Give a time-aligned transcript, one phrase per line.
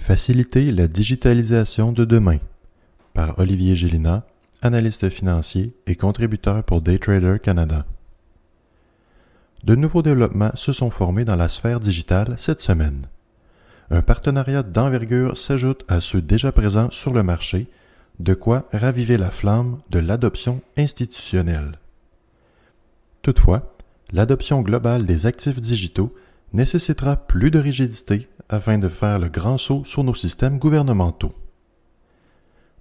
[0.00, 2.38] Faciliter la digitalisation de demain
[3.12, 4.24] par Olivier Gélina,
[4.62, 7.84] analyste financier et contributeur pour Daytrader Canada.
[9.62, 13.06] De nouveaux développements se sont formés dans la sphère digitale cette semaine.
[13.90, 17.68] Un partenariat d'envergure s'ajoute à ceux déjà présents sur le marché,
[18.20, 21.78] de quoi raviver la flamme de l'adoption institutionnelle.
[23.20, 23.76] Toutefois,
[24.12, 26.12] l'adoption globale des actifs digitaux
[26.54, 31.32] nécessitera plus de rigidité afin de faire le grand saut sur nos systèmes gouvernementaux.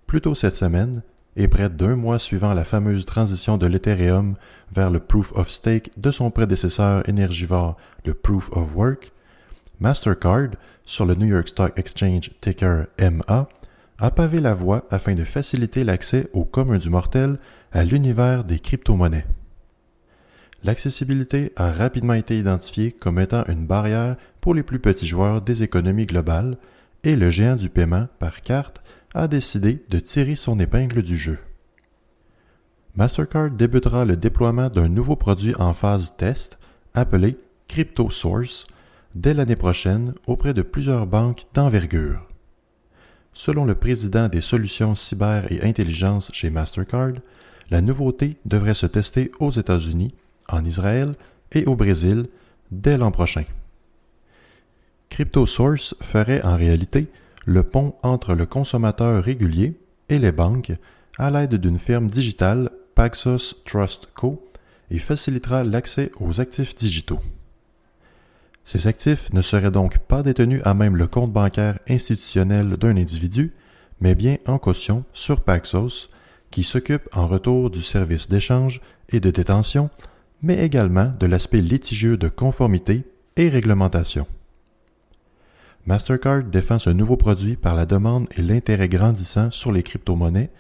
[0.08, 1.04] Plus tôt cette semaine,
[1.36, 4.36] et près d'un mois suivant la fameuse transition de l'Ethereum
[4.74, 9.14] vers le Proof of Stake de son prédécesseur énergivore, le Proof of Work,
[9.80, 10.50] Mastercard,
[10.84, 13.48] sur le New York Stock Exchange ticker MA,
[14.00, 17.38] a pavé la voie afin de faciliter l'accès au commun du mortel
[17.72, 19.26] à l'univers des crypto-monnaies.
[20.64, 24.18] L'accessibilité a rapidement été identifiée comme étant une barrière
[24.50, 26.58] pour les plus petits joueurs des économies globales
[27.04, 28.82] et le géant du paiement par carte
[29.14, 31.38] a décidé de tirer son épingle du jeu.
[32.96, 36.58] Mastercard débutera le déploiement d'un nouveau produit en phase test
[36.96, 38.66] appelé CryptoSource
[39.14, 42.28] dès l'année prochaine auprès de plusieurs banques d'envergure.
[43.34, 47.14] Selon le président des solutions cyber et intelligence chez Mastercard,
[47.70, 50.16] la nouveauté devrait se tester aux États-Unis
[50.48, 51.14] en Israël
[51.52, 52.26] et au Brésil
[52.72, 53.44] dès l'an prochain.
[55.10, 57.08] CryptoSource ferait en réalité
[57.46, 59.80] le pont entre le consommateur régulier
[60.10, 60.72] et les banques
[61.18, 64.52] à l'aide d'une firme digitale Paxos Trust Co.
[64.92, 67.20] et facilitera l'accès aux actifs digitaux.
[68.66, 73.54] Ces actifs ne seraient donc pas détenus à même le compte bancaire institutionnel d'un individu,
[74.00, 76.10] mais bien en caution sur Paxos,
[76.52, 79.90] qui s'occupe en retour du service d'échange et de détention
[80.42, 83.04] mais également de l'aspect litigieux de conformité
[83.36, 84.26] et réglementation.
[85.90, 90.52] Mastercard défend ce nouveau produit par la demande et l'intérêt grandissant sur les crypto-monnaies,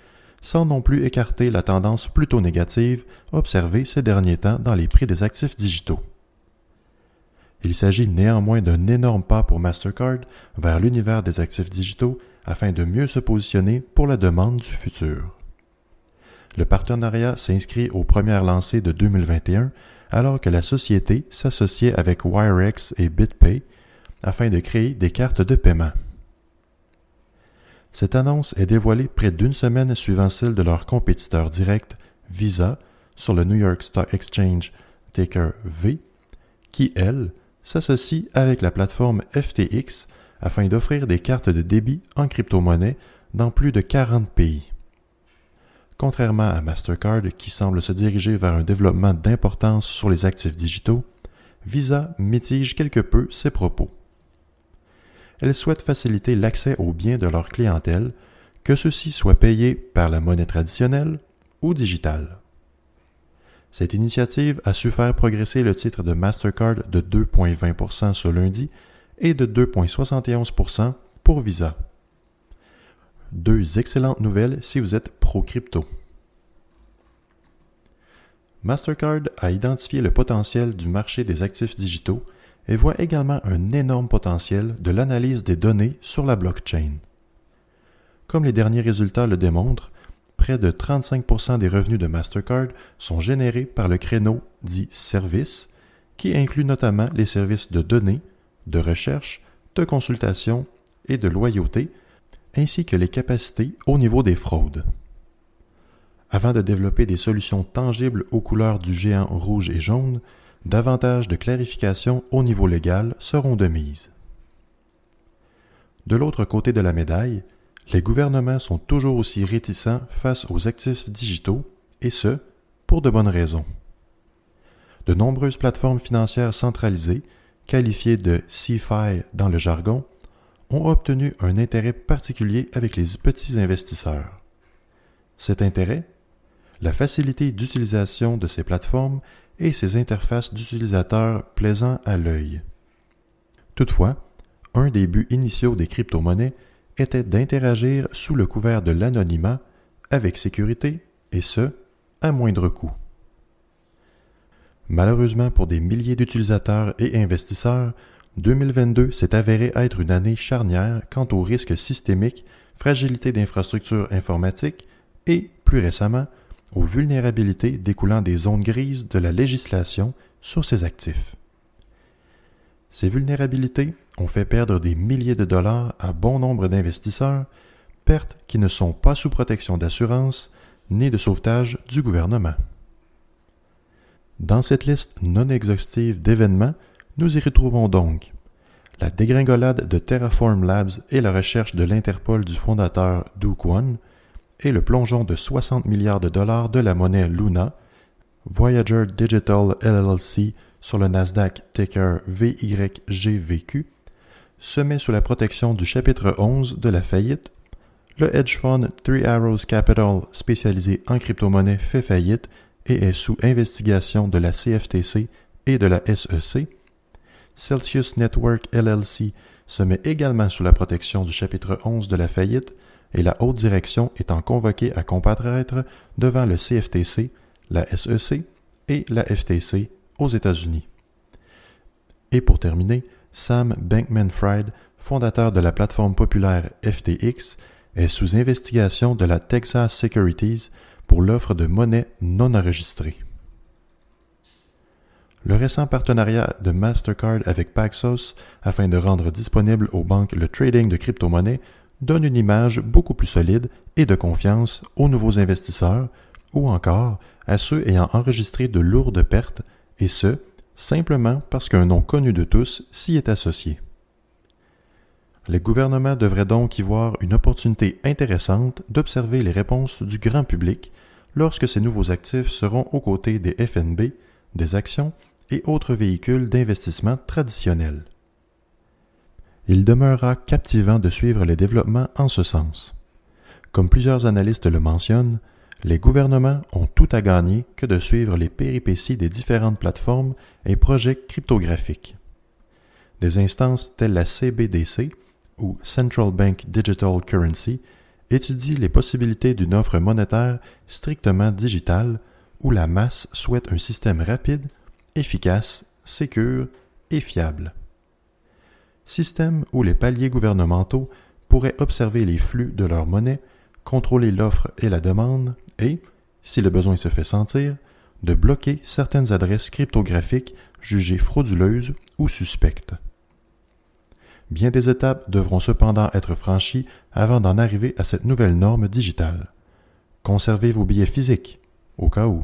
[0.42, 5.06] sans non plus écarter la tendance plutôt négative observée ces derniers temps dans les prix
[5.06, 6.00] des actifs digitaux.
[7.64, 10.22] Il s'agit néanmoins d'un énorme pas pour Mastercard
[10.58, 15.38] vers l'univers des actifs digitaux afin de mieux se positionner pour la demande du futur.
[16.58, 19.72] Le partenariat s'inscrit aux premières lancées de 2021
[20.10, 23.62] alors que la société s'associait avec Wirex et BitPay
[24.24, 25.92] afin de créer des cartes de paiement.
[27.92, 31.98] Cette annonce est dévoilée près d'une semaine suivant celle de leur compétiteur direct,
[32.30, 32.78] Visa,
[33.16, 34.72] sur le New York Stock Exchange
[35.12, 36.00] ticker V,
[36.72, 37.32] qui, elle,
[37.64, 40.08] s'associe avec la plateforme FTX
[40.42, 42.98] afin d'offrir des cartes de débit en crypto-monnaie
[43.34, 44.66] dans plus de 40 pays.
[45.98, 51.04] Contrairement à Mastercard qui semble se diriger vers un développement d'importance sur les actifs digitaux,
[51.66, 53.92] Visa mitige quelque peu ses propos.
[55.42, 58.12] Elle souhaite faciliter l'accès aux biens de leur clientèle,
[58.64, 61.20] que ceux-ci soient payés par la monnaie traditionnelle
[61.62, 62.38] ou digitale.
[63.72, 68.70] Cette initiative a su faire progresser le titre de Mastercard de 2,20% ce lundi
[69.20, 71.78] et de 2,71% pour Visa.
[73.32, 75.86] Deux excellentes nouvelles si vous êtes pro-crypto.
[78.64, 82.26] Mastercard a identifié le potentiel du marché des actifs digitaux
[82.68, 86.92] et voit également un énorme potentiel de l'analyse des données sur la blockchain.
[88.28, 89.92] Comme les derniers résultats le démontrent,
[90.38, 95.70] près de 35% des revenus de Mastercard sont générés par le créneau dit service,
[96.18, 98.22] qui inclut notamment les services de données,
[98.68, 99.42] de recherche,
[99.76, 100.66] de consultation
[101.08, 101.90] et de loyauté,
[102.56, 104.86] ainsi que les capacités au niveau des fraudes.
[106.30, 110.22] Avant de développer des solutions tangibles aux couleurs du géant rouge et jaune,
[110.66, 114.12] davantage de clarifications au niveau légal seront de mise.
[116.08, 117.44] De l'autre côté de la médaille,
[117.92, 121.64] les gouvernements sont toujours aussi réticents face aux actifs digitaux,
[122.02, 122.38] et ce,
[122.88, 123.66] pour de bonnes raisons.
[125.06, 127.24] De nombreuses plateformes financières centralisées,
[127.66, 130.06] qualifiées de CFI dans le jargon,
[130.70, 134.42] ont obtenu un intérêt particulier avec les petits investisseurs.
[135.38, 136.08] Cet intérêt
[136.82, 139.20] La facilité d'utilisation de ces plateformes
[139.60, 142.62] et ses interfaces d'utilisateurs plaisants à l'œil.
[143.76, 144.16] Toutefois,
[144.74, 146.54] un des buts initiaux des crypto-monnaies
[146.98, 149.60] était d'interagir sous le couvert de l'anonymat
[150.12, 151.00] avec sécurité
[151.32, 151.72] et ce,
[152.22, 152.92] à moindre coût.
[154.90, 157.94] Malheureusement pour des milliers d'utilisateurs et investisseurs,
[158.38, 162.46] 2022 s'est avéré être une année charnière quant aux risques systémiques,
[162.76, 164.88] fragilité d'infrastructures informatiques
[165.28, 166.28] et, plus récemment,
[166.76, 171.36] aux vulnérabilités découlant des zones grises de la législation sur ces actifs.
[172.90, 177.46] Ces vulnérabilités ont fait perdre des milliers de dollars à bon nombre d'investisseurs,
[178.06, 180.52] pertes qui ne sont pas sous protection d'assurance
[180.90, 182.56] ni de sauvetage du gouvernement.
[184.40, 186.74] Dans cette liste non exhaustive d'événements,
[187.18, 188.32] nous y retrouvons donc
[189.02, 193.54] la dégringolade de Terraform Labs et la recherche de l'Interpol du fondateur Du
[194.62, 197.74] et le plongeon de 60 milliards de dollars de la monnaie Luna,
[198.46, 203.86] Voyager Digital LLC sur le Nasdaq ticker VYGVQ,
[204.60, 207.52] se met sous la protection du chapitre 11 de la faillite,
[208.18, 212.50] le hedge fund Three Arrows Capital spécialisé en crypto-monnaie fait faillite
[212.86, 215.30] et est sous investigation de la CFTC
[215.66, 216.68] et de la SEC.
[217.56, 219.34] Celsius Network LLC
[219.68, 222.76] se met également sous la protection du chapitre 11 de la faillite
[223.14, 225.84] et la haute direction étant convoquée à comparaître
[226.18, 227.32] devant le CFTC,
[227.70, 228.44] la SEC
[228.88, 230.88] et la FTC aux États-Unis.
[232.32, 237.58] Et pour terminer, Sam Bankman-Fried, fondateur de la plateforme populaire FTX,
[237.96, 240.70] est sous investigation de la Texas Securities
[241.08, 243.18] pour l'offre de monnaie non enregistrée.
[245.46, 250.90] Le récent partenariat de Mastercard avec Paxos afin de rendre disponible aux banques le trading
[250.90, 251.62] de crypto-monnaies
[252.02, 256.08] donne une image beaucoup plus solide et de confiance aux nouveaux investisseurs
[256.54, 259.62] ou encore à ceux ayant enregistré de lourdes pertes,
[260.00, 260.38] et ce,
[260.76, 263.80] simplement parce qu'un nom connu de tous s'y est associé.
[265.48, 270.92] Les gouvernements devraient donc y voir une opportunité intéressante d'observer les réponses du grand public
[271.36, 274.12] lorsque ces nouveaux actifs seront aux côtés des FNB,
[274.56, 275.12] des actions
[275.50, 278.06] et autres véhicules d'investissement traditionnels.
[279.72, 282.96] Il demeurera captivant de suivre les développements en ce sens.
[283.72, 285.38] Comme plusieurs analystes le mentionnent,
[285.84, 290.34] les gouvernements ont tout à gagner que de suivre les péripéties des différentes plateformes
[290.66, 292.18] et projets cryptographiques.
[293.22, 295.12] Des instances telles la CBDC
[295.60, 297.80] ou Central Bank Digital Currency
[298.32, 300.58] étudie les possibilités d'une offre monétaire
[300.88, 302.20] strictement digitale
[302.62, 304.66] où la masse souhaite un système rapide,
[305.14, 306.70] efficace, sécure
[307.12, 307.76] et fiable.
[309.06, 311.10] Système où les paliers gouvernementaux
[311.48, 313.42] pourraient observer les flux de leur monnaie,
[313.84, 316.00] contrôler l'offre et la demande et,
[316.44, 317.76] si le besoin se fait sentir,
[318.24, 322.94] de bloquer certaines adresses cryptographiques jugées frauduleuses ou suspectes.
[324.52, 329.52] Bien des étapes devront cependant être franchies avant d'en arriver à cette nouvelle norme digitale.
[330.24, 331.60] Conservez vos billets physiques,
[331.98, 332.44] au cas où.